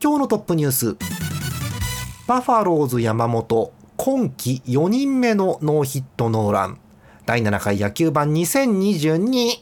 [0.00, 0.96] 今日のトップニュース。
[2.28, 3.72] バファローズ山本。
[3.96, 6.78] 今季4人目のノーヒットノーラン。
[7.26, 9.58] 第7回野球版2022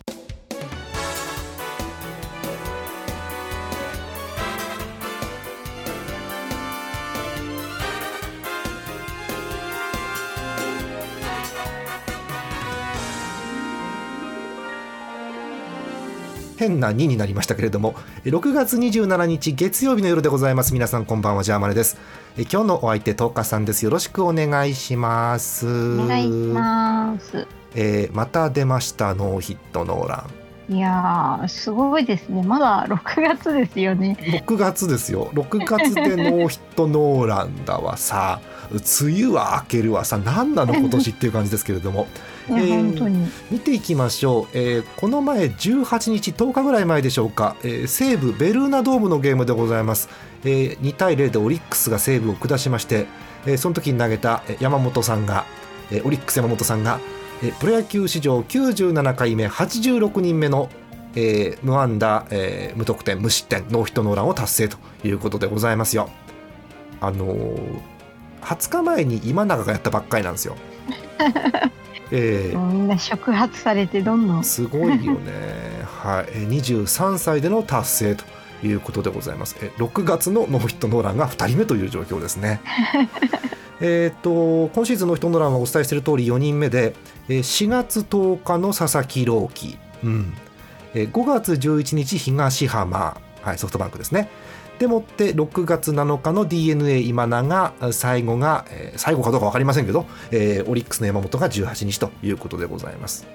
[16.66, 20.74] 変な2になりましたけれども6月27日月曜日の夜でございます。
[20.74, 21.42] 皆さんこんばんは。
[21.42, 21.96] ジャーマネです。
[22.36, 23.84] 今日のお相手トーカさんです。
[23.84, 25.66] よろしくお願いします。
[25.66, 27.46] お願いします。
[27.74, 29.14] えー、また出ました。
[29.14, 32.42] ノーヒットノーランいやすごいですね。
[32.42, 34.16] まだ6月ですよね。
[34.20, 35.30] 6月ですよ。
[35.32, 38.40] 6月でノーヒットノーランだわさ。
[38.72, 40.18] 梅雨は明けるわさ。
[40.18, 42.08] 何なの今年っていう感じですけれども。
[42.48, 50.08] えー、見ていきましょう、えー、この前18日10日ぐらい前でしょうか、えー、西武ベルーナドームのゲームでございます、
[50.44, 53.06] えー、2対0でオリックスが西武を下しまして、
[53.46, 55.44] えー、その時に投げた山本さんが、
[55.90, 57.00] えー、オリックス山本さんが、
[57.42, 60.68] えー、プロ野球史上97回目86人目の
[61.16, 66.10] えー、無安打、えー、無得点無失点ノーヒットノーランを達成ということでございますよ。
[67.00, 67.80] あのー、
[68.42, 70.56] 20日前に今永がやったばっかりなんですよ。
[72.12, 74.44] えー、みんな触発されてどんどん。
[74.44, 75.32] すごいよね。
[76.02, 76.26] はい。
[76.26, 78.24] 23歳での達成と
[78.64, 79.56] いうことでございます。
[79.60, 82.60] え6月のノーヒットノーランが2人目という状況ですね。
[83.80, 86.94] えっと今シーズンのヒットノーランはお伝えしている通り4人目で
[87.28, 90.34] 4月10日の佐々木朗希、うん、
[90.94, 94.28] 5月11日東浜、はい、ソフトバンクですね。
[94.78, 97.72] でもって6月7日の d n a 今永。
[97.92, 103.26] 最後が、えー、最後かどうか分かりませんけど、えー、オリックスの山本が18日ということでございます。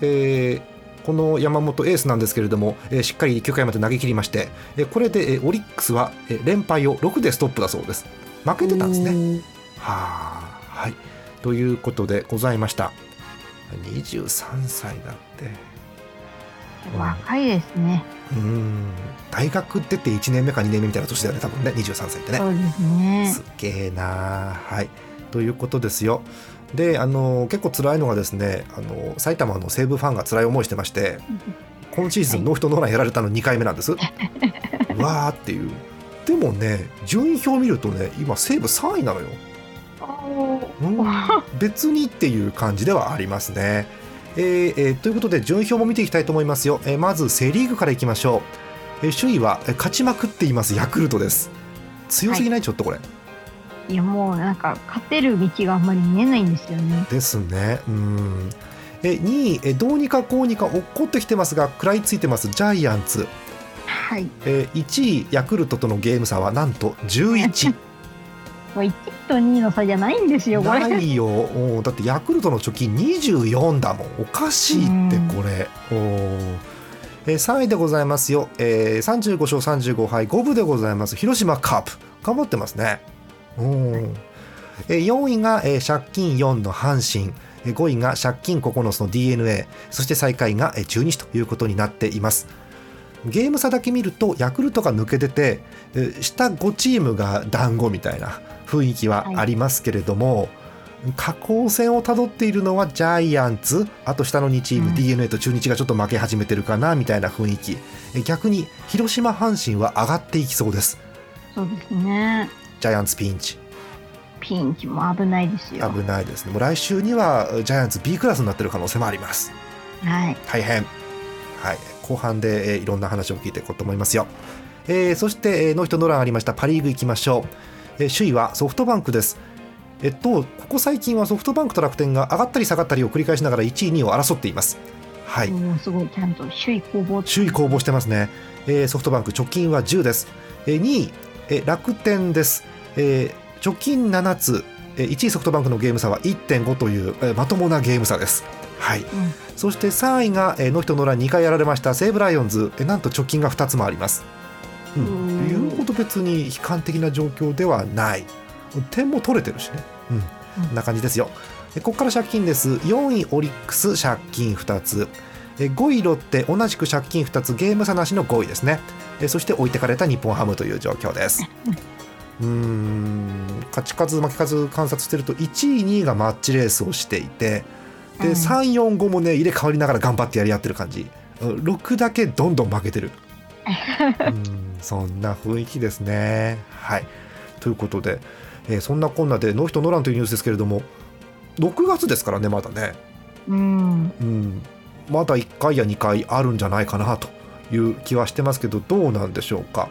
[0.00, 8.04] えーこの山本エースなんですけれども、えー、しっかり9回まで投げ切りまして、えー、これで、えー、オリックスは、えー、連敗を6でストップだそうです。
[8.44, 9.40] 負けてたんですね。
[9.78, 10.94] ははい。
[11.42, 12.92] ということでございました
[13.76, 15.50] 23歳だって
[16.96, 18.02] 若いですね。
[18.32, 18.90] うん
[19.30, 22.38] 大学出て1年目か2年目みたいな年だよね多分ね23歳ってね。
[22.38, 24.88] そうですねすげえなはい
[25.30, 26.22] ということですよ。
[26.74, 31.18] であの結構辛いのがですねあの埼玉の西武ファンが辛い思いしてまして
[31.90, 33.92] 今シーズンノーヒットノーランやられたの2回目なんです。
[34.96, 35.70] わーっていう。
[36.26, 39.26] でもね順位表見るとね今西武3位なのよ。
[40.30, 43.86] うん、別にっていう感じではありますね。
[44.36, 48.42] えーえー、ということで順位表も見ていきたいと思いますよ、えー、まずセ・リーグからいきましょ
[49.02, 51.50] う、えー、首位は勝ちまくっていますヤクルトです。
[52.08, 52.98] 強すぎない、はい、ちょっとこれ。
[53.88, 53.96] い。
[53.96, 57.06] やもうなんか勝てる道があんまり見えないんですよね。
[57.10, 57.80] ですね。
[57.88, 58.50] うん。
[59.02, 63.26] え2位えどうにかこうにか落っこってきてますが食らいついてますジャイアンツ。
[63.86, 64.28] はい。
[64.44, 67.74] え1位ヤクルトとのゲーム差はなんと11
[68.74, 68.92] もう1
[69.28, 70.80] と2の差じゃないんですよこれ。
[70.80, 71.82] ないよ。
[71.82, 74.08] だってヤクルトの貯金24だもん。
[74.20, 75.68] おかしいってこれ。
[75.90, 75.94] お
[77.26, 80.26] えー、3位でございますよ、えー、35勝35敗。
[80.26, 81.16] 5分でございます。
[81.16, 81.92] 広島カープ。
[82.22, 83.02] 頑張ってますね。
[83.58, 83.62] お、
[84.88, 87.34] えー、4位が、えー、借金4の阪神。
[87.64, 92.46] 5位が借金9つの d n a そして最下位が中日ということになっています
[93.26, 95.60] ゲーム差だけ見るとヤクルトが抜け出て
[96.20, 100.48] 下5チームが団子みたいな雰囲気はありますけれども、はい、
[101.16, 107.76] 下降線をたどっているのはジャイアンツあと下の2チーム、うん、d n a と中日がちょっと負け始めてるかなみたいな雰囲気。
[108.24, 110.98] 逆に広島阪神は上がっていきそうです。
[111.54, 112.48] そうですね。
[112.80, 113.58] ジャイアンツピンチ。
[114.40, 115.90] ピンチも危ないですよ。
[115.90, 116.52] 危ないですね。
[116.52, 119.52] もう来週にはジャイアンツ B クラスになってる可能性もあります。
[120.02, 120.36] はい。
[120.46, 120.86] 大変。
[121.60, 124.26] はい後半で、えー、いろんな話を聞いていこうと思いますよ、
[124.88, 129.38] えー、そして、えー、ノーヒットノーランありましたパ・リーグいきましょうえ首位はソフトバンクです。
[130.02, 134.78] えっと、ここ最近はソフトバンクと楽天が上がったり下がったりを繰り返しながら1位、2位を争っています。
[135.26, 135.52] はい。
[135.82, 137.22] すごい、ちゃんと首位攻防。
[137.22, 138.30] 首位攻防してますね。
[138.66, 140.28] えー、ソフトバンク貯金は10です。
[140.66, 141.12] えー、2位、
[141.50, 142.64] えー、楽天です。
[142.96, 144.64] えー、貯金7つ。
[144.96, 148.44] えー、1位ソフトバンクのゲーム差は1.5という、えー、まともなゲーム差です。
[148.80, 149.06] はい、うん、
[149.56, 154.24] そして3位が、えー、ノーヒットノーラン2回やられました西武ライオンズ、えー、なんと貯金が2つもあります。
[154.96, 158.24] うん、言うほど別に悲観的な状況ではない。
[158.90, 161.28] 点も取れてるしね、うん、こんな感じですよ。
[161.76, 162.70] ここから借金です。
[162.70, 165.08] 4位オリックス借金2つ。
[165.58, 167.54] 5位ロッテ同じく借金2つ。
[167.54, 168.80] ゲーム差なしの5位ですね。
[169.28, 171.46] そして置いてかれた日本ハムという状況です。
[172.40, 173.46] うん。
[173.70, 177.64] 勝ち数負け数観察してると1位2位がマッチレースをしていて
[178.20, 181.06] で、345もね入れ替わりながら頑張ってやり合ってる感じ
[181.40, 183.10] 6だけどんどん負けてる
[184.26, 186.58] うんそんな雰囲気ですね。
[186.70, 187.06] はい
[187.60, 188.20] ということで、
[188.68, 190.82] えーそんなこんなでノーヒットノーランというニュースですけれども
[191.58, 192.94] 6月ですからねまだね、
[193.48, 194.12] うん。
[194.20, 194.62] うん、
[195.10, 197.28] まだ1回や2回あるんじゃないかなと
[197.72, 199.88] いう気はしてますけどどうなんでしょうか。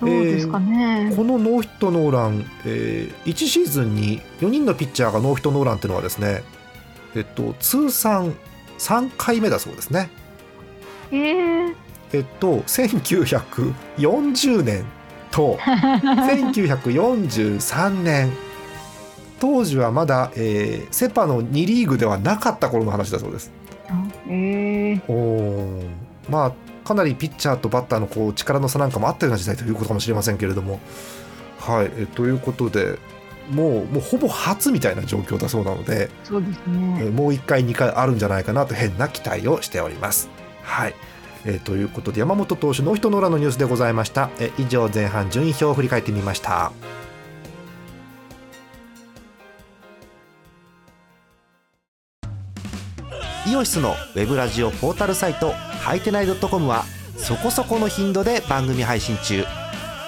[0.00, 1.12] どうですかね。
[1.16, 6.42] このノーヒットノーラン、えー1シーズンに4人のピッチャーがノーヒットノーランっていうのはですね、
[7.16, 8.34] えっと、通算
[8.78, 10.10] 3回目だそうですね。
[11.10, 11.74] えー、
[12.12, 14.84] えっと、1940年
[15.30, 18.30] と 1943年
[19.38, 23.52] 当時はまだ、えーセ・パの2リーグではなかった頃の話だそうです。
[24.28, 25.88] えー、おー
[26.28, 26.52] まあ
[26.86, 30.80] かなりピッチャーとバッターのこう力の差なんかもあったような時代ということかもしれませんけれども。
[31.58, 32.98] はい、えということで
[33.50, 36.76] もうもうほぼ初みたいな状況だそうなので、そうですえね。
[37.04, 40.28] ーもう1回2回あるんじゃないかなと変な期待をしております。
[40.62, 40.94] はい
[41.44, 44.30] えーということで山本投手ノーヒットノーランのニュースでございました。
[44.38, 46.72] えー以上前半順位表を振り返ってみました。
[53.46, 56.82] イオシスのウェブラジオポータルサイトハイテナイドットコムは
[57.16, 59.44] そこそこの頻度で番組配信中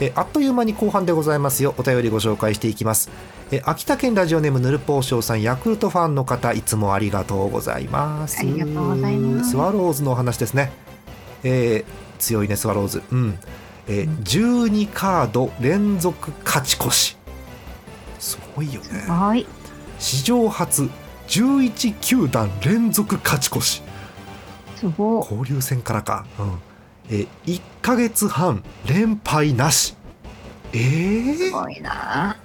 [0.00, 1.74] えあっという間に後半でございますよ。
[1.78, 3.10] お便りご紹介していきます。
[3.50, 8.40] え秋田県ラジオネームぬるぽうしょうさんヤクルトファンの方いつもありがとうございます。
[8.40, 9.50] ありがとうございます。
[9.50, 10.72] スワローズのお話ですね、
[11.44, 13.02] えー強いねスワローズ。
[13.12, 13.38] うん、
[13.88, 17.16] えー12カード連続勝ち越し。
[18.18, 19.04] すごいよね。
[19.08, 19.46] はい。
[19.98, 20.90] 史上初
[21.28, 23.82] 11球団連続勝ち越し。
[24.76, 25.32] すごい。
[25.32, 26.58] 交流戦からか、うん
[27.10, 29.94] えー、1ヶ月半連敗なし。
[30.72, 31.36] えー？
[31.36, 32.36] すごいな。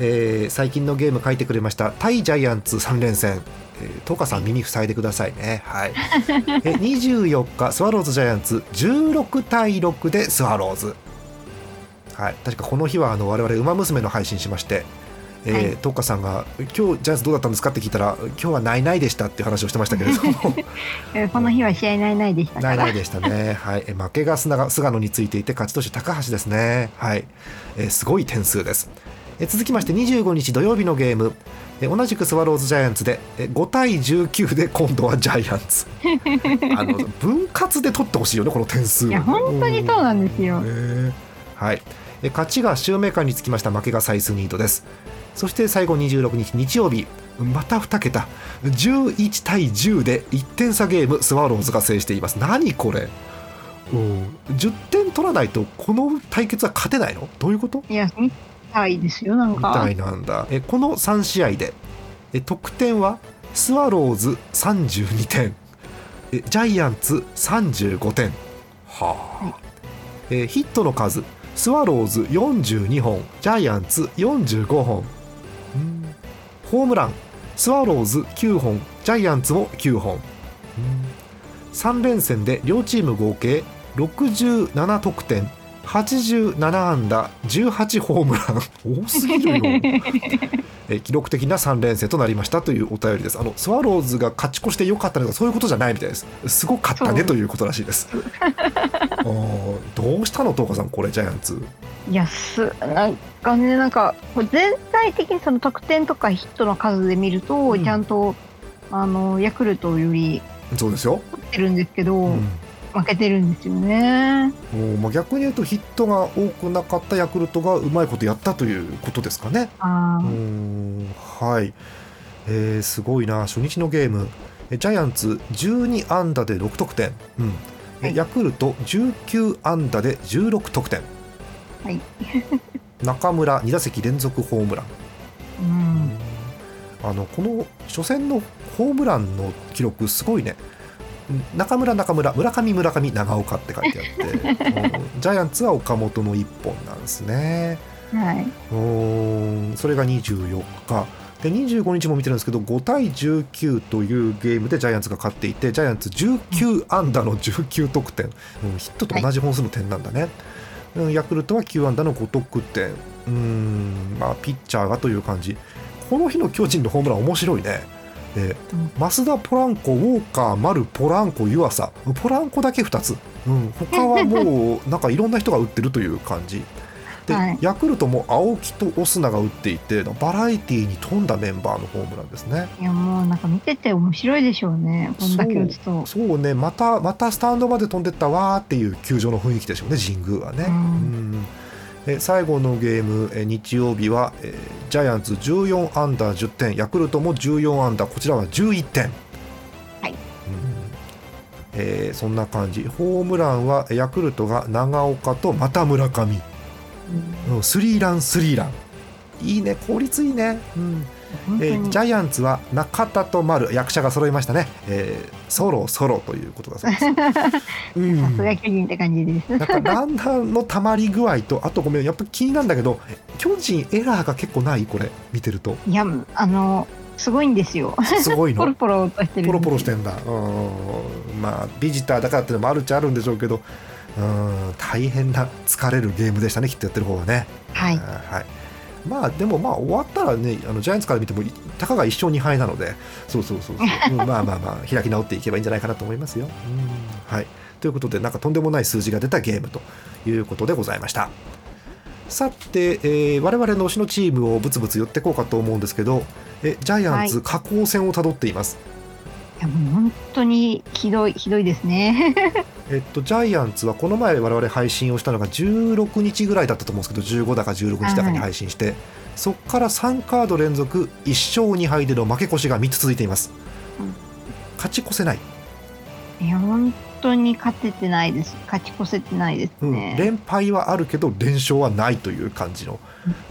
[0.00, 3.42] えー最近のゲーム書いてくれました対ジャイアンツ3連戦、
[3.82, 5.62] えー、トカさん耳塞いでくださいね。
[5.64, 5.92] はい。
[6.64, 10.94] え24日スワローズジャイアンツ16対6でスワローズ。
[12.14, 12.34] はい。
[12.44, 14.84] 確かこの日はあの我々ウマ娘の配信しまして
[15.48, 20.54] えーはいトカさんが「今日ジャイアンツどうだったんですか?」って聞いたら「今日はないないでした」っていう話をしてましたけれども
[21.14, 22.60] えーこの日は試合ないないでした。
[22.60, 23.58] ないないでしたね。
[23.60, 26.90] はい、え負けが菅が菅野についていて勝ち投手高橋ですね。
[26.96, 27.24] はい、
[27.76, 28.90] えーすごい点数です。
[29.40, 31.32] え続きまして25日土曜日のゲーム。
[31.80, 35.86] え同じくスワローズジャイアンツでえ5対19で今度はジャイアンツ
[36.76, 40.60] あの分割で取ってほしいよねこの点数いや、本当にそうなんですよ。
[40.60, 41.12] ね
[41.54, 41.82] はい
[42.22, 44.84] え勝ちがシューメーカーにつきました負けがサイスニードです
[45.38, 47.06] そして最後26日日曜日
[47.38, 48.26] また2桁。
[48.64, 52.40] 11対10で1点差ゲームスワローズが制しています。
[52.40, 53.08] 何これ？
[53.92, 54.22] うん。
[54.56, 57.28] 10点取らないとこの対決は勝てないの？
[57.38, 57.84] どういうこと？
[57.88, 58.32] いや、み
[58.72, 59.68] たいですよ、なんか。
[59.68, 60.48] みたいなんだ。
[60.50, 61.72] えこの3試合で
[62.32, 63.18] え得点は
[63.54, 65.54] スワローズ32点。
[66.32, 68.32] えジャイアンツ35点。
[68.88, 69.54] はあ、
[70.30, 71.22] えヒットの数
[71.54, 75.04] スワローズ42本ジャイアンツ45本うん
[76.70, 77.12] ホームラン
[77.56, 80.20] スワローズ9本ジャイアンツも9本。
[81.72, 83.64] 3連戦で両チーム合計
[83.96, 85.50] 67得点
[85.84, 89.02] 87安打18ホームラン。
[89.02, 89.62] 多すぎるよ。
[90.90, 93.38] え記録的な3連戦となりましたというお便りです。
[93.38, 96.26] あのスワローズが勝ち越してよかったのかそういうことじゃないみたいです。
[96.46, 98.08] すごかったねということらしいです
[99.24, 101.62] どうしたの東花さんこれジャイアンツ。
[102.10, 104.14] いや、す、なんかね、なんか、
[104.50, 107.84] 全体的にその得点とかヒットの数で見ると、うん。
[107.84, 108.34] ちゃんと、
[108.90, 110.40] あの、ヤクルトより
[110.76, 112.48] そうですよ、取ってるんですけど、うん。
[112.92, 114.52] 負けてるんですよね。
[114.72, 119.68] もうまあ逆に言うとヒットが多くなかったヤクルトがうまいことやったということですかね。
[119.78, 120.20] あ
[121.40, 121.72] はい、
[122.46, 124.28] えーすごいな初日のゲーム。
[124.70, 127.48] えジャイアンツ12安打で6得点、うん。
[127.48, 127.52] え
[128.00, 131.00] はいヤクルト19安打で16得点
[131.84, 132.00] はい。
[133.02, 134.86] 中村2打席連続ホームラン、
[135.62, 136.10] うん。
[137.02, 138.42] あのこの初戦の
[138.76, 140.56] ホームランの記録すごいね
[141.30, 147.78] うん中村中村村上村上長岡って書いてあってうん ジャイアンツは岡本の1本なんですね
[148.12, 148.46] はい。
[148.72, 151.06] うーんそれが24日
[151.42, 158.28] で25日も見てるんですけど5対19というゲームでジャイアンツが勝っていてジャイアンツ19安打の19得点、う
[158.74, 160.28] んヒットと同じ本数の点なんだね、
[160.96, 162.90] うんヤクルトは9安打の5得点。
[163.26, 165.56] うんまあピッチャーがという感じ。
[166.10, 167.82] この日の巨人のホームラン面白いね。
[168.98, 171.92] 増田ポランコウォーカー丸ポランコ湯浅。
[172.22, 173.16] ポランコだけ2つ、
[173.46, 176.62] うん、他はもうなんかいろんな人が打ってるという感じ
[177.28, 177.58] で、はい。
[177.60, 182.68] ヤクルトも青木とオスナが打っていてバラエティーに富んだメンバーのホームランですね。
[182.80, 185.12] いやもうなんか見てて面白いでしょうね。
[185.18, 186.06] こんだけ打つと。
[186.06, 186.38] そう。
[186.38, 186.54] ね。
[186.54, 190.74] またまたスタンドまで飛んでったわーっていう球場の雰囲気でしょうね神宮はね、うん。
[190.74, 190.76] う
[191.36, 191.46] ん。
[192.06, 199.10] え最後のゲームえ日曜日は、えージャイアンツ14アンダー10点ヤクルトも14アンダーこちらは11点
[201.74, 202.84] えーそんな感じ。
[202.84, 206.40] ホームランはヤクルトが長岡とまた村上、
[207.48, 207.56] うん。
[207.56, 207.62] うん。
[207.62, 208.70] スリーランスリーラン。
[209.40, 209.76] いいね。
[209.86, 211.06] 効率いいね、うん。
[211.60, 213.72] えージャイアンツは中田と丸。
[213.72, 217.04] 役者が揃いましたね、えーそろそろということだそうです、
[217.96, 218.20] うん。
[218.20, 219.48] さすが巨人って感じです。
[219.50, 222.98] なんかランナーのたまり具合とあとごめんやっぱ気になるんだけど
[223.38, 224.84] 巨人エラーが結構ない？
[224.86, 225.08] これ。
[225.32, 225.76] 見てると。
[225.86, 227.94] いやあのすごいんですよ。
[228.20, 230.14] すごいポロのポロとしてるポロポロしてるんだ。
[230.26, 230.30] う
[231.38, 231.40] ん。
[231.40, 233.60] まあビジターだからってのもあるっちゃあるんでしょうけど
[234.16, 238.58] うん大変な疲れるゲームでしたねきっとやってる方はねはいはい
[239.08, 241.42] まあでもまあ終わったらねあのジャイアンツから見ても
[241.78, 242.94] たかが1勝2敗なので
[243.28, 246.46] そうそうそうそう、 うんまあまあまあ開き直っていけばいいんじゃないかなと思いますよ。
[246.46, 247.46] うんはい、
[247.80, 249.80] ということでなんかとんでもない数字が出たゲームと
[250.26, 251.30] いうことでございました。
[252.28, 256.24] さて、えー我々の推しのチームをブツブツ言っていこうかと思うんですけど
[256.62, 258.76] えジャイアンツは下降線をたどっています。
[258.76, 258.97] い
[259.60, 262.34] やもう本当にひどいひどいですね。
[262.90, 268.94] えっと、ジャイアンツはこの前我々配信をしたのが16日ぐらいだったと思うんですけど15だか16日だかに配信して、
[269.36, 273.50] そこから3カード連続1勝2敗での負け越しが3つ続いています、
[274.00, 274.14] うん。
[274.76, 275.38] 勝ち越せない、
[276.40, 278.56] いや本当に勝ててないです。
[278.66, 279.92] 勝ち越せてないですうん。
[279.92, 282.98] ね、連敗はあるけど連勝はないという感じの、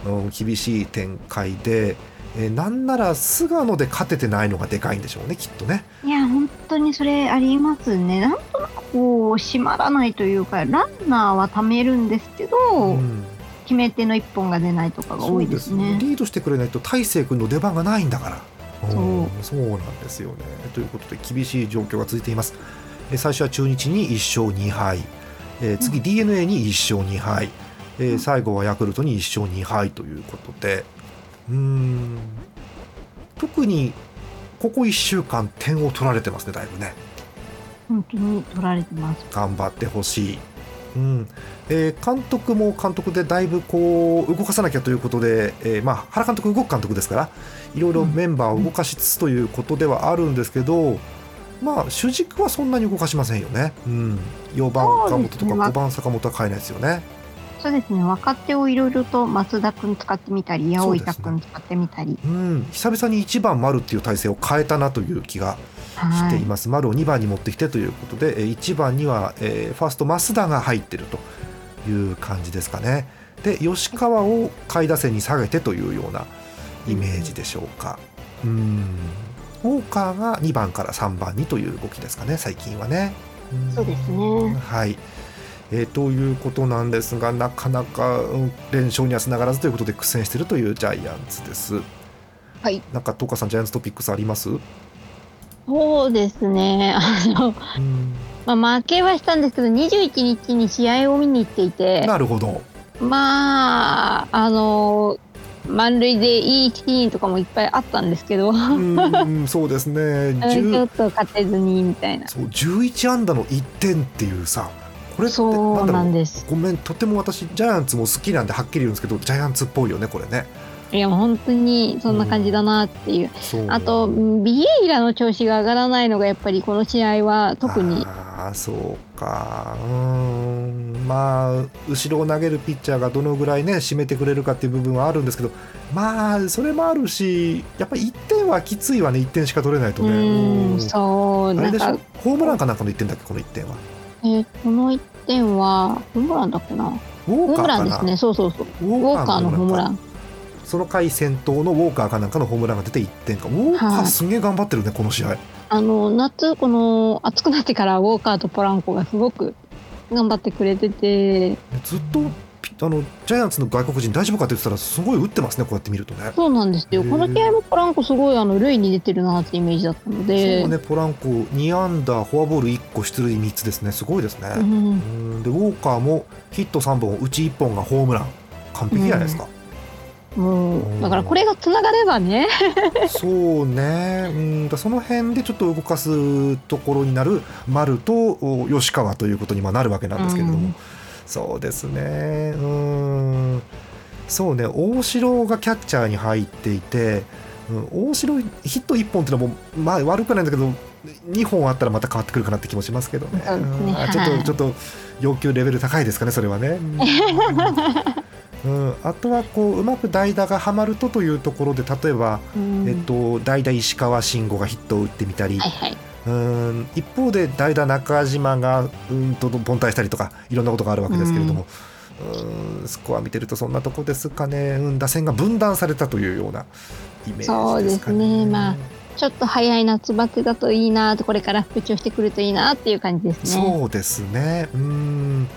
[0.06, 1.96] うん厳しい展開で、
[2.38, 5.84] えーなんなら菅野で勝ててないのがでかいんでしょうねきっとね。
[6.04, 8.20] いや本当にそれありますね。
[8.20, 12.56] なんとなくこう締まらないというかランナーは貯めるんですけど、
[12.94, 13.24] うん。
[13.64, 15.98] 決め手の一本が出ないとかが多いですそうね。
[16.00, 18.40] リードしてくれないと大勢君の出番がないんだから。
[18.88, 19.22] そう。
[19.24, 20.36] んそうなんですよね。
[20.72, 22.54] ということで厳しい状況が続いています。
[23.10, 25.00] えー最初は中日に1勝2敗、
[25.60, 27.48] えー次 d n a に1勝2敗、
[27.98, 30.84] えー最後はヤクルトに1勝2敗ということで
[31.50, 32.18] うーん。
[33.38, 33.92] 特に
[34.58, 36.92] ここ1週間点を取られてますねだいぶね。
[37.88, 39.24] 本当に取られてます。
[39.32, 40.38] 頑張ってほしい、
[40.96, 41.28] うん。
[41.68, 47.28] えー監督も監督でだいぶこう動かさなきゃということで、えーまあ、原監督動く監督ですから
[47.74, 50.98] いろいろメンバーを動かしつつということではあるんですけど、
[51.62, 54.18] まあ主軸はそんなに動かしませんよね、うん、
[54.54, 57.17] 4番岡本とかそうですね5番坂本は変えないですよね。
[57.60, 58.02] そうですね。
[58.04, 65.56] 若手をいろいろと増田君使ってみたり八百板君使ってみたり、うん、久々に1番丸っていう体制を変えたなという気が
[65.96, 66.38] しはい。
[66.38, 71.18] ています、丸を2番に持ってきてということでえー1番には、えーファースト増田が入ってると
[71.90, 73.08] いう感じですかね。
[73.42, 76.26] で吉川を下位打線に下げてというような
[76.88, 77.98] イメージでしょうか。
[78.44, 78.84] うん。
[79.64, 83.12] ウォーカーが2番から3番にという動きですかね最近はね。
[83.54, 83.72] ん。
[83.72, 84.56] そうですね。
[84.68, 84.96] はい
[85.70, 91.80] えーということなんですがなかなかうん連勝にはつながらずということで苦戦しているというジャイアンツです。
[92.62, 92.82] はい。
[92.92, 94.48] なんか東川さんジャイアンツトピックスあります？
[95.66, 96.94] そうですね。
[96.98, 97.00] あ
[97.38, 98.14] の、うん。
[98.46, 102.06] まあ、負けはしたんですけど21日に試合を見に行っていて。
[102.06, 102.62] なるほど。
[103.00, 105.18] まああの
[105.68, 110.34] 満塁でいいシーンとかもいっぱいあったんですけど、うんそうですね。
[110.50, 112.26] ちょ10っと勝てずにみたいな。
[112.26, 114.70] そう11安打の1点っていうさ
[115.18, 116.46] これってそうなんです。
[116.48, 120.46] ごめんとても私ジャイアンツも好きなんではっきり言うんですけどジャイアンツっぽいよねこれね。
[120.90, 123.66] いや本当にそんな感じだなっていう、そう。
[123.68, 128.06] あとうんビエイラの調子が上がらないのがやっぱりこの試合は特に。
[128.06, 129.76] ああそうか。
[129.84, 135.50] うーんまあ後ろを投げるピッチャーがどのぐらいね締めてくれるかっていう部分はあるんですけど
[135.92, 140.80] まあそれもあるしやっぱり1点はきついわね1点しか取れないとうねんうん。
[140.80, 141.68] そうなんか。
[141.68, 142.00] あれでしょ？
[142.22, 143.74] ホームランかなんかの1点だっけこの1点は
[144.22, 146.86] えーこの1点はホームランだっけな？
[146.86, 147.68] ウォホーカーかな？
[147.68, 148.16] ランですね。
[148.16, 148.66] そうそうそう。
[148.82, 149.98] ウウォーカーのホームラかン。
[150.64, 153.48] その回先頭のウォーカーかなんかのホームランが出て1点か。
[153.48, 155.36] ウォーカーはいすげえ頑張ってるねこの試合。
[155.70, 159.54] あの夏この暑くなってからウォーカーとポランコがすごく
[160.10, 161.56] 頑張ってくれてて。
[161.84, 162.20] ずっと
[162.80, 166.32] あのジャイアンツの外国人大丈夫かって言ってたらすごい打ってますねこうやって見るとね。
[166.34, 167.02] そうなんですよ。
[167.02, 170.62] この試合もポランコすごいあの塁に出てるなってイメージだったので。
[170.62, 178.26] そうねポランコ2安打フォアボール1個出塁3つですねすごいですね、うんうんでウォーカーもヒット3本うち1本がホームラン
[178.74, 179.46] 完璧じゃないですか、
[180.36, 182.46] もうだからこれがつながればね。
[183.08, 184.30] そうね。
[184.32, 184.68] うん。
[184.68, 190.74] だその辺でちょっと動かすところになる丸とお吉川ということにまあなるわけなんですけれども、うん
[191.28, 192.54] そうですね。
[192.56, 193.62] うん。
[194.28, 194.66] そうね。
[194.66, 197.22] 大城がキャッチャーに入っていて、
[197.70, 198.44] うん、大城ヒ
[198.80, 200.72] ット1本っていうのもまあ悪くないんだけど
[201.30, 203.42] 2本あったらまた変わってくるかなって気もしますけどね。
[203.46, 204.38] そうちょっはい。
[204.38, 204.74] とちょっと
[205.20, 206.78] 要求レベル高いですかねそれはね。
[208.64, 212.88] うん、あとはこううまく代打がはまるとというところで例えば、うん。
[212.88, 215.96] えっと、代打石川慎吾がヒットを打ってみたり、はいはい。
[216.26, 221.66] うん一方で代打中島がうんと凡退したりとかいろんなことがあるわけですけれども、うん
[222.86, 226.66] スコア見てるとそんなとこですかね、うん、打線が分断されたというような
[227.28, 227.64] イメージですかね。
[227.64, 228.76] そうですねまあ
[229.16, 233.62] ちょっと早い夏バテだといいなとこれから復調してくるといいなっていう感じですね。
[233.62, 234.68] そうですね。
[234.72, 235.48] うん。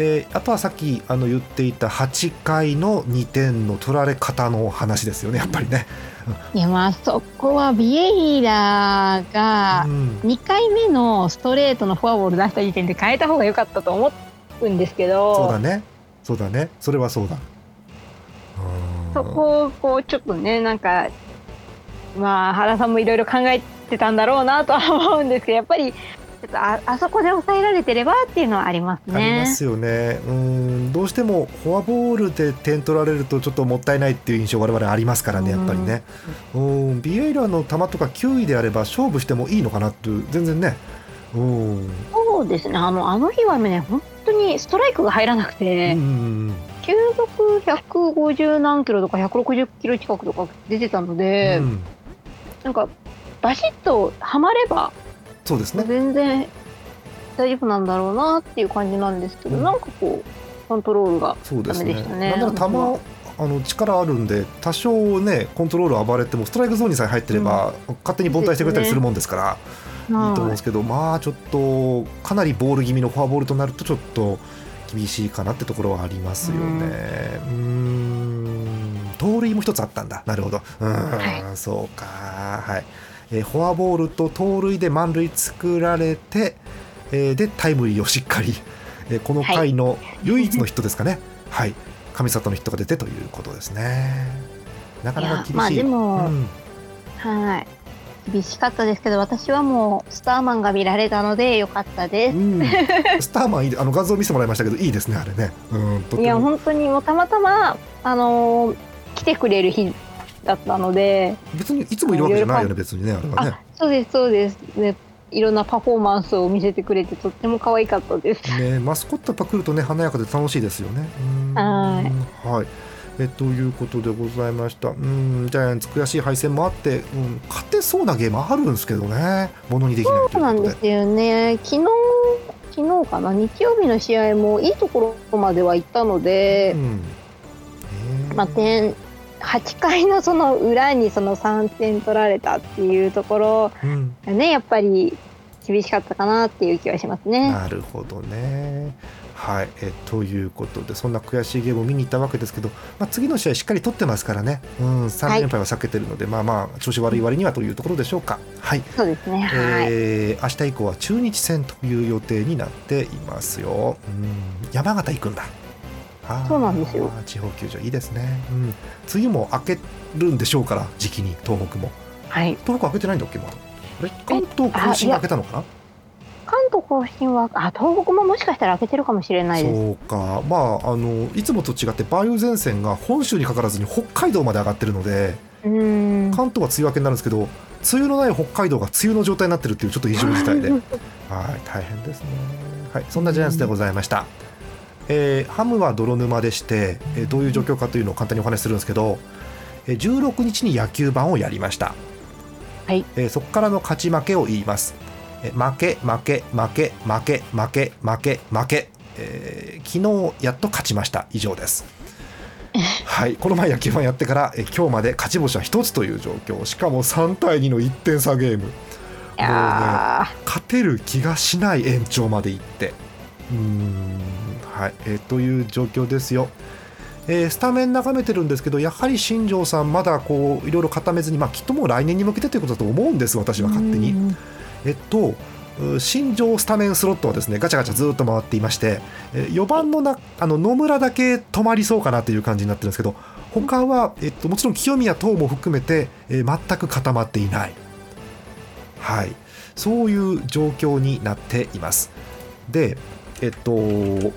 [0.00, 5.86] えーあとはさっきあの言っていた8回の2点の取られ方の話ですよね、やっぱりね。
[6.54, 14.12] いやまあそこはビエイラがうん2回目のストレートのフォアボール出した時点で変えた方が良かったと思
[14.60, 15.82] うんですけどそうだね。
[16.22, 16.68] そうだね。
[16.78, 17.34] それはそうだ。
[17.34, 17.38] う
[19.10, 21.08] んそこをこうちょっとねなんか
[22.16, 25.92] まあ原さんもいろいろ考えてたんだろうなとは思うんですけどやっぱり
[26.48, 29.40] っとああそこで抑えられてればっていうのはありますありね。
[29.40, 30.20] ますよね。
[30.26, 30.92] うん。
[30.92, 36.02] どうしてもフォアボールで点取られるとちょっともったいないっていう印象我々ありますからね、やっぱりね。
[36.54, 37.02] うん。
[37.02, 40.76] ビエイラの球とか球威であれば勝負してもいいのかなっていう全然ね。
[41.34, 41.90] うん。
[42.12, 46.54] そうですねあのあの日はね本当にストライクが入らなくうて、ん。
[46.82, 51.80] 球速150何キロとか160キロ近くとか出てたので、うん
[52.64, 52.88] なんか
[53.40, 54.92] バシッとはまれば
[55.48, 55.84] そうですね。
[55.88, 56.46] 全然
[57.38, 61.94] 大丈夫なんだろうなっていう感じなんですけど、うんなんかこうコントロールがそうですね。
[61.94, 63.00] ダメでしたねなんなら球
[63.40, 67.72] あの力あるんで多少ねコントロール暴れてもストライクゾーンにさえ入ってれば、
[68.04, 69.56] 勝手に凡退してくれたりするもんですから
[70.08, 74.38] いいと思うんですけど、まあちょっとかなりボール気味のフォアボールとなるとちょっと
[74.92, 76.86] 厳しいかなってところはありますよね。
[77.46, 80.22] うーん盗塁も一つあったんだ。
[80.26, 80.60] なるほど。
[80.80, 82.04] うん、はそうか。
[82.04, 82.84] はい。
[83.30, 86.56] えーフォアボールと盗塁で満塁作られて、
[87.12, 88.54] えーでタイムリーをしっかり、
[89.10, 91.18] えーこの回の唯一のヒットですかね。
[91.50, 91.74] はい。
[92.14, 94.26] 上里のヒットが出てということですね。
[95.04, 95.52] なかなか厳しい。
[95.52, 96.48] いやまあでもうん
[97.18, 97.66] はい
[98.30, 102.62] 厳しかったですけど私はもうスターマンが見られたのでよかったでうん、
[103.20, 105.52] スターマンいいであの画像見せてもらいましたけどいいですねあれね。
[105.72, 108.76] うん、いや本当にもうたまたまあのー
[109.14, 109.92] 来てくれる日
[110.44, 113.60] だったので別にいつもいるわけじゃないよね別にねあれはねあ。
[113.76, 114.96] そうですそうですね
[115.30, 121.08] いろんなパフォーマンスを見せてくれてとっても可愛かったですねマスコットやっぱ来るとね華やかで楽しいですよね。
[121.20, 122.66] うんはいはい。
[123.20, 124.90] えということでございました。
[124.90, 130.68] うんジャイアンツ悔しい敗戦もあって、うん、勝てそうなゲームあるんですけどねものにできないとそうないんで。
[130.68, 131.84] ですよね昨日
[132.70, 133.32] 昨日かな？
[133.32, 137.02] 日曜日の試合もいいところまでは行ったので、うんね
[138.36, 138.94] まあ、点
[139.40, 145.16] 8回のその裏にその3点取られたっていうところうんがねやっぱり
[145.66, 147.52] 厳しかったかなっていう気はしますね。
[147.52, 148.94] なるほどね。
[149.34, 158.40] はい、えということでそんな悔しいゲームを見に行ったわけですけど、まあ、次の試合しっかり取ってますからね、うん、3連敗は避けてるので、まあまあ調子悪い割にはというところでしょうか。
[158.60, 159.42] はい、そうですね。
[159.42, 159.86] はい。
[159.90, 163.96] えー明日以降は中日戦という予定になっていますよ。
[164.08, 165.44] うん、山形行くんだ。
[166.46, 167.10] そうなんですよ。
[167.26, 168.40] 地方球場いいですね。
[168.50, 168.74] うん、梅
[169.14, 169.78] 雨も明け
[170.16, 171.90] るんでしょうから時期に東北も。
[172.28, 172.56] はい。
[172.64, 173.56] 東北明けてないんだっけまだ。
[174.26, 175.64] 関東甲信明けたのかな？
[176.46, 179.74] 関東甲信はあ東北ももしかしたら開けてるかもしれないです。
[179.74, 185.48] そうか、まあ、あのいつもと違って梅雨前線が本州にかからずに北海道まで上がってるので。
[185.60, 187.48] 関東は梅雨明けになるんですけど梅
[187.94, 190.82] 雨のない北海道が梅雨の状態になってるっていうちょっと異常事態で はい
[191.64, 192.26] 大変ですね、
[192.92, 194.24] はい、そんなジャイアンツでございました、
[195.08, 199.18] えーハムは泥沼でして、えーどういう状況かというのを簡単にお話しするんですけど、
[199.86, 201.94] えー16日に野球盤をやりました、
[202.86, 203.04] はい。
[203.16, 204.94] えーそこからの勝ち負けを言います。
[205.42, 211.26] えー負け負け負け負け負け負け負け、えー昨日やっと勝ちました。
[211.32, 211.84] 以上です。
[213.06, 213.34] はい。
[213.36, 216.64] この前野球盤やってから、えー今日まで勝ち星は一つという状況。
[216.64, 218.64] しかも3対2の1点差ゲーム。
[219.38, 222.92] いや勝てる気がしない延長まで行って
[223.52, 224.20] うーん
[224.72, 226.48] はいえー、という状況ですよ。
[227.26, 234.14] えー、スタメン眺めてるんですけどやはり新庄さんまだこういろいろ固めずに、まあ、きっともう来年に向けてということだと思うんです私は勝手に。
[234.86, 235.34] えっと
[236.00, 239.00] 新庄スタメンスロットはですねガチャガチャずっと回っていまして
[239.32, 243.14] 4番のなあの野村だけ止まりそうかなという感じになってるんですけど
[243.52, 247.72] 他は、えっと、もちろん清宮等も含めて、えー、全く固まっていない、
[248.98, 249.34] はい、
[249.74, 252.10] そういう状況になっています。
[252.68, 252.98] で、
[253.42, 254.32] えっと、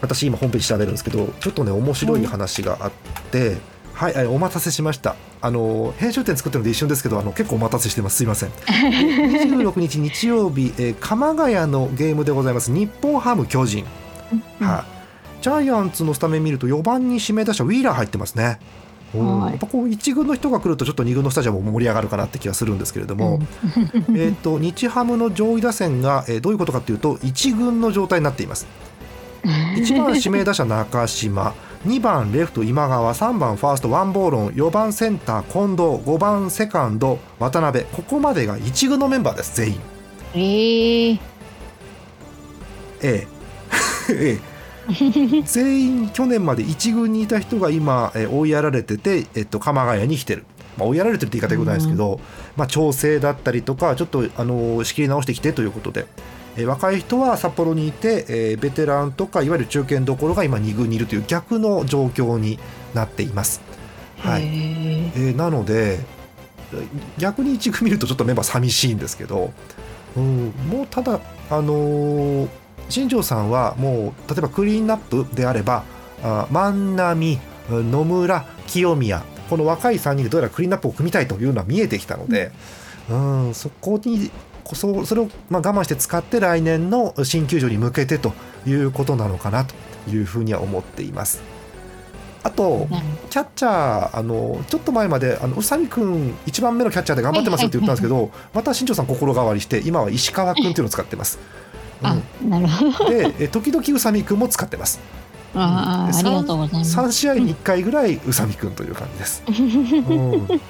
[0.00, 2.92] 私今ホームページ調べるんですけどちょっとね面白い話があっ
[3.30, 3.56] て、
[3.94, 5.16] はい、はい、お待たせしました。
[5.40, 8.16] あの編集点作ってるので一瞬ですけどあの結構お待たせしてます。
[8.16, 8.50] すいません。
[8.50, 12.72] 26日日曜日、えー、鎌ヶ谷のゲームでございます。
[12.72, 13.84] 日本ハム巨人、
[14.60, 14.84] は
[15.40, 18.58] い、ジャイアンツのスタメン見ると4番に指名打者ウィーラー入ってますね
[19.16, 23.40] やっぱこう1軍の人が来るとちょっと2軍のスタジアムも盛り上がるかなって気がするんですけれども、
[24.14, 28.66] えと 日ハムの上位打線が、えー、どういうことかというと1軍の状態になっています。
[29.76, 31.54] 1番指名打者中島
[31.86, 37.84] 2番レフト今川3番ファーストワンボーロン4番センター近藤5番セカンド渡辺。
[37.84, 39.80] ここまでが1軍のメンバーです全員。
[40.34, 41.18] えー、
[43.02, 43.26] え。
[44.10, 44.55] ええ
[45.44, 50.44] 全員去年まで1軍にいた人が今、え追いやられてて、えっと、鎌ヶ谷に来てる、
[50.76, 52.20] まあ、追いやられてるって言い方よくないですけど、うん、
[52.56, 56.06] まあ、調整だったりとかちょっとあの仕切り直してきてということで。
[56.58, 62.58] えー、若い人は札幌にいて、えー、ベテランとかいわゆる中堅どころが今2軍にいるという逆の状況に
[62.94, 63.60] なっています。
[64.18, 64.42] はい。
[64.44, 66.00] えー、なので
[67.18, 69.52] 逆に1軍見るとちょっとメンバー寂しいんですけど、
[70.16, 71.20] うん、もうただ、
[71.50, 72.48] あのー、
[72.88, 75.84] 新庄さんはもう例えばクリーンナップであれば
[76.22, 77.38] あ万波
[77.70, 82.52] 野村清宮この若い3人でどうやらクリーンナップを組みたいというのは見えてきたので、
[83.08, 84.30] うん、そこに
[84.74, 88.32] そそれをま我慢して使って来年の新球場に向けてと
[88.66, 89.74] いうことなのかなと
[90.10, 91.56] いうふうには思っています。
[92.42, 92.86] あと、
[93.28, 101.40] キャッチャー、あのちょっと前まであの宇佐美君、1番目のキャッチャーで頑張ってますって言ったんですけど、また新庄さん、心変わりして、今は石川君っていうのを使ってます。
[102.02, 105.00] うん、なるほどで時々宇佐美君も使ってます。
[105.54, 106.98] あありがとうございます。
[106.98, 109.42] 3試合に1回ぐらい宇佐美君という感じです。
[109.46, 109.54] うん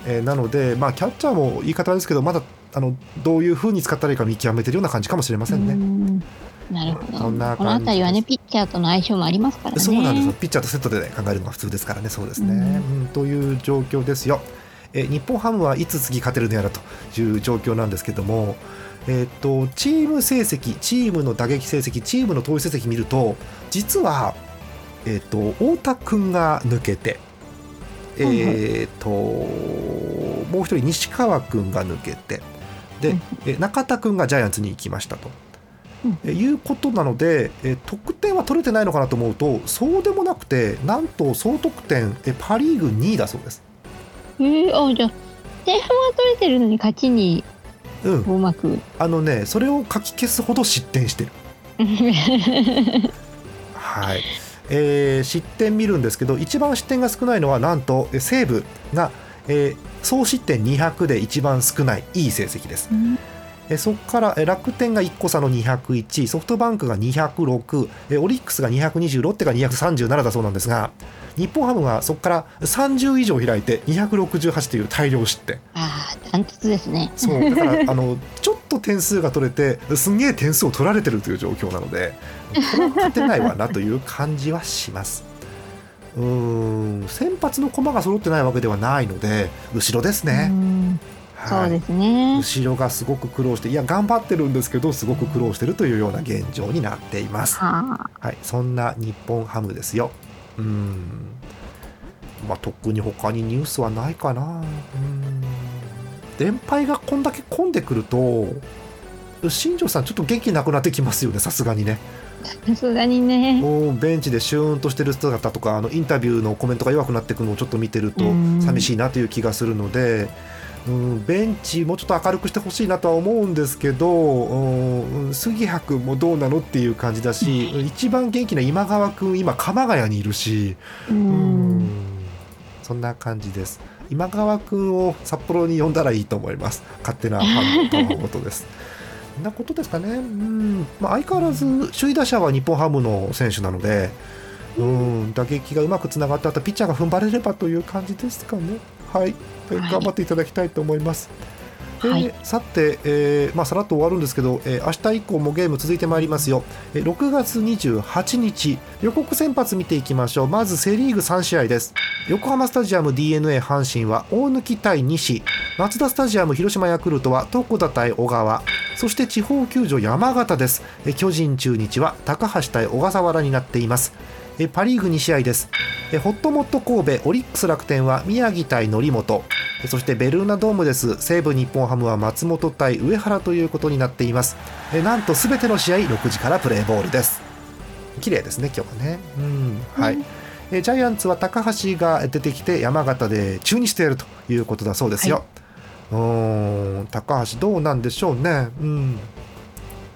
[0.07, 6.23] えー、なので、まあ、キャッチャーも言い方ですけどまだあのどういうふうに使ったらいいか見極めてるような感じかもしれませんね。
[6.71, 7.19] なるほど。
[7.19, 7.31] こ
[7.65, 9.81] の辺りはね、ピッチャーとの相性もありますからね。
[9.81, 12.53] そうなんですピッチャーとセットで、ね、考えるのが普通ですからね、そうですね。
[12.53, 14.41] うん、という状況ですよ。
[14.93, 16.81] え日本ハムはいつ次勝てるのやらと
[17.21, 18.57] いう状況なんですけども、
[19.09, 23.37] えーと、チーム成績、チームの打撃成績、チームの投手成績見ると、
[23.71, 24.35] 実は、
[25.05, 27.19] えーと、太田君が抜けて、
[28.19, 32.41] えーと、もう一人、西川君が抜けて、
[33.01, 33.17] で、
[33.47, 35.31] え中田君がジャイアンツに行きましたと。
[36.25, 43.63] えいうことなので、え得点は取れてないのかなと思うとそうでもなくてなんと総得点えパ・リーグ2位だそうです。
[44.39, 45.11] えー、あじゃあ
[45.67, 47.43] 前半は取れてるのに勝ちに
[48.05, 51.33] うん、まくあのねそれをかき消すほど失点してる。
[53.75, 54.23] はい。
[54.69, 59.13] えー、失点見るんですけど一番失点が少ないのはなんと西武が、
[59.47, 63.17] えー、総失点200で一番少ないいい成績です、うん
[63.69, 70.91] えそこから楽天が1個差の201ソフトバンクが206えオリックスが220ロッテが237だそうなんですが
[71.37, 75.57] 日本ハムがそこから30以上開いて268という大量失点。
[75.75, 77.13] ああダントツですね。
[77.17, 82.15] そうだから あのちょっと点数が取れてすんげえ点数を取られてるという状況なので
[82.55, 85.25] これは勝てないわなという感じはします。
[86.17, 90.51] うん先発の駒が揃ってないわけではないので後ろですね。
[91.49, 97.59] そうですね後ろがすごく苦労していや頑張ってるんですけどすごく苦労してるというような現状になっています。
[97.59, 100.11] はい、そんな日本ハムですよ。
[100.59, 100.97] うん
[102.49, 104.43] まあ特に他にニュースはないかな。
[104.43, 105.27] うん
[106.39, 108.47] 連敗がこんだけ混んでくると
[109.49, 111.99] 新庄さんちょっと元気なくなってきますよねさすがにね。
[112.65, 113.61] さすがにね
[114.01, 118.25] ベンチでシューンとしてる姿とかあのインタビューのコメントが弱くなっていくのをちょっと見てると
[118.61, 120.29] 寂しいなという気がするので。
[120.87, 130.77] うん、ベンチもうちょっと明るくしてほしいなとは思うんですけど、うん、杉谷君もどうなのっていう感じだし、一番元気な今川君今鎌ヶ谷にいるし、
[131.11, 131.89] うん、
[132.83, 133.81] そんな感じです。
[134.11, 136.83] 今川君を札幌に呼んだらいいと思います。
[137.01, 138.67] 勝手なファンのことです。
[139.43, 140.87] なことですかね、うん。
[141.01, 141.67] まあ、相変わらず
[141.99, 144.11] 首位打者は日本ハムの選手なので、
[144.79, 148.79] うん、打撃がうまくつながってあとピッチャーが踏ん張れればという感じですかね。
[149.19, 149.35] はい、
[149.71, 151.31] 頑張っていただきたいと思います。
[151.99, 152.33] はい。
[152.43, 156.63] さて、えーまあ、さらっと終わるんですけど、えー明日以降もゲーム続いてまいりますよ、
[156.95, 160.49] えー6月28日予告先発見ていきましょう。
[160.49, 161.95] まずセ・リーグ3試合です。
[162.29, 165.43] 横浜スタジアム d n a 阪神は大貫対西。
[165.79, 168.63] マツダスタジアム広島ヤクルトは床田対小川。
[168.97, 170.83] そして地方球場山形です。
[171.07, 174.13] えー巨人中日は高橋対小笠原になっています
[174.59, 175.69] えパ・リーグ2試合です。
[176.13, 179.45] えホットモット神戸オリックス楽天は宮城対則本。
[179.85, 181.21] えそしてベルーナドームです。
[181.21, 184.57] 西武日本ハムは松本対上原ということになっています。
[184.95, 187.43] えなんと全ての試合6時からプレーボールです。
[188.23, 189.19] 綺麗ですね今日はね。
[189.39, 190.25] うんはい、うん。
[190.73, 195.45] えジャイアンツは高橋が出てきて山形で中にしてやるということだそうですよ、
[196.11, 198.69] うーん高橋どうなんでしょうね。
[198.81, 199.19] うん。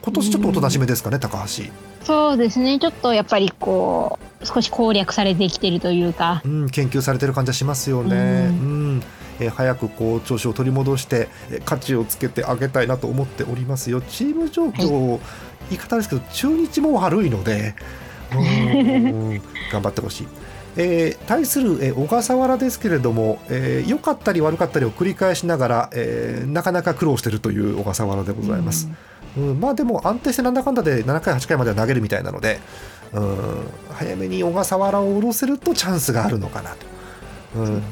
[0.03, 1.65] 今年ちょっとおとなしめですかね高橋
[2.03, 8.49] そうですねちょっとやっぱりこう少し攻略されてきてるというかうん、研究されてる感じはしますよね。
[8.49, 8.53] うう
[8.97, 9.03] ん、
[9.39, 14.01] えー早くこう調子を取り戻してえー価値をつけてあげたいなと思っておりますよ。
[14.01, 15.19] チーム状況、
[15.69, 17.75] 言い方ですけど中日も悪いので、
[18.33, 20.29] うん 頑張ってほしい。
[20.77, 28.87] えー対する、えー小笠原ですけれども、えー良かったり悪かったりを繰り返しながら、えーなかなか苦労しているという小笠原でございます。
[28.87, 28.97] うん、
[29.39, 32.61] まあでも安定してなんだかんだで7回8回までは投げるみたいなので、
[33.13, 36.87] うん、早めに小笠原を下ろせるとチャンスがあるのかなと。
[37.57, 37.83] うん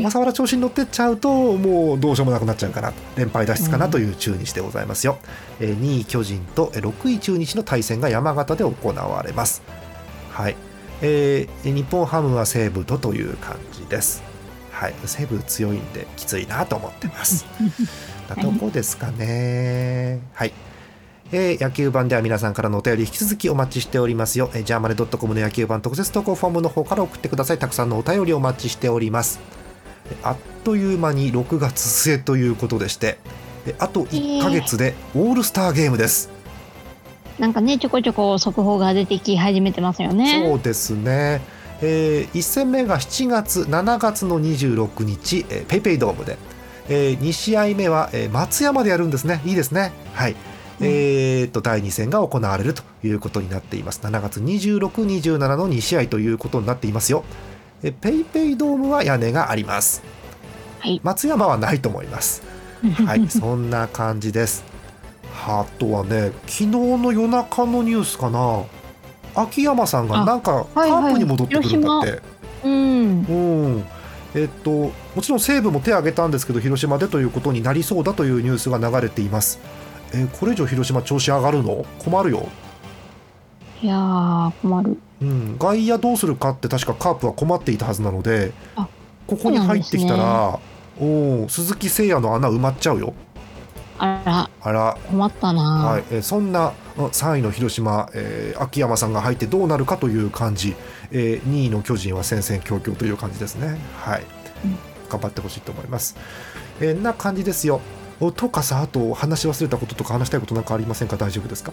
[0.00, 5.18] 小笠原調子に乗ってっちゃうともうどうしようもなくなっちゃうかな連敗脱出かなという中日でございますよ、
[5.58, 9.62] えー2位巨人とえー6位中日の対戦が山形で行われます。
[10.32, 10.56] はい、
[11.00, 14.22] えー日本ハムは西武とという感じです。
[14.70, 14.94] はい。
[15.06, 17.46] 西武強いんできついなと思ってます。
[18.28, 20.20] なとこですかね。
[20.34, 20.52] はい
[21.32, 24.50] えー野球版では皆さんからのお便り引き続きお待ちしておりますよ。
[24.54, 27.58] えージャーマネドットコムの野球版特設投稿フォームの方から送ってください。
[27.58, 29.40] たくさんのお便りお待ちしております。
[30.10, 33.18] えーあっという間に6月末ということでして、
[33.66, 36.30] えーあと1ヶ月でオールスターゲームです。
[37.38, 41.40] なんかねちょこちょこ速報が出てき始めてますよねそうですね。
[41.82, 46.38] え1戦目が7月、7月の26日、えー、ペイペイドームで、
[46.88, 49.42] え2試合目は、えー松山でやるんですね。
[49.44, 49.92] いいですね。
[50.14, 50.36] はい。
[50.80, 54.00] えー、と第2戦が行われるということになっています。
[54.02, 57.24] 7月26、27の2試合ということになっていますよ。
[57.82, 60.02] えペイペイドームは屋根があります。
[60.80, 62.42] はい松山はないと思います。
[63.06, 64.64] はい、そんな感じです。
[65.46, 68.62] あとはね、昨日の夜中のニュースかな。
[69.34, 72.22] 秋山さんがなんかカはいはいープに戻ってくるんだって。
[72.64, 73.32] うんう
[73.78, 73.84] ん。
[74.34, 79.58] えっと、もちろん西武も手を挙げたんですけど広島でということになりそうだというニュースが流れています。
[80.12, 81.84] えーこれ以上広島調子上がるの？
[81.98, 82.48] 困るよ。
[83.82, 88.86] いやー困るうん、外野どうするかって確かカープは困っていたはずなのであ
[89.26, 90.58] ここに入ってきたら、
[91.00, 93.14] おお鈴木誠也の穴埋まっちゃうよ。
[93.98, 100.76] あらあら困ったな、はい、えーそんなうん3位の広島、えー秋山さんが入ってどうなるかという感じ、
[101.10, 103.78] えー2位の巨人は戦々恐々という感じですね。
[103.98, 104.22] はい、
[104.64, 104.76] うん
[105.08, 106.16] 頑張ってほしいと思います。
[106.80, 107.80] えーな感じですよ。
[108.20, 111.16] おとかさあと話し忘れたこととか話したいことなんかありませんか？
[111.16, 111.72] 大丈夫ですか？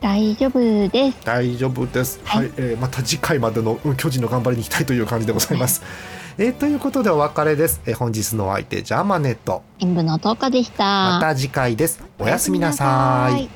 [0.00, 2.20] 大丈夫です大丈夫です。
[2.24, 5.82] は、はいいえーまた次回までの、うん巨人の頑張りに行きたいという感じでございます。
[6.38, 7.80] えーということでお別れです。
[7.86, 9.62] えー本日のお相手ジャーマネット。
[9.80, 12.02] 演舞の10日でしたまた次回です。
[12.18, 13.44] おやすみなさい。
[13.44, 13.50] い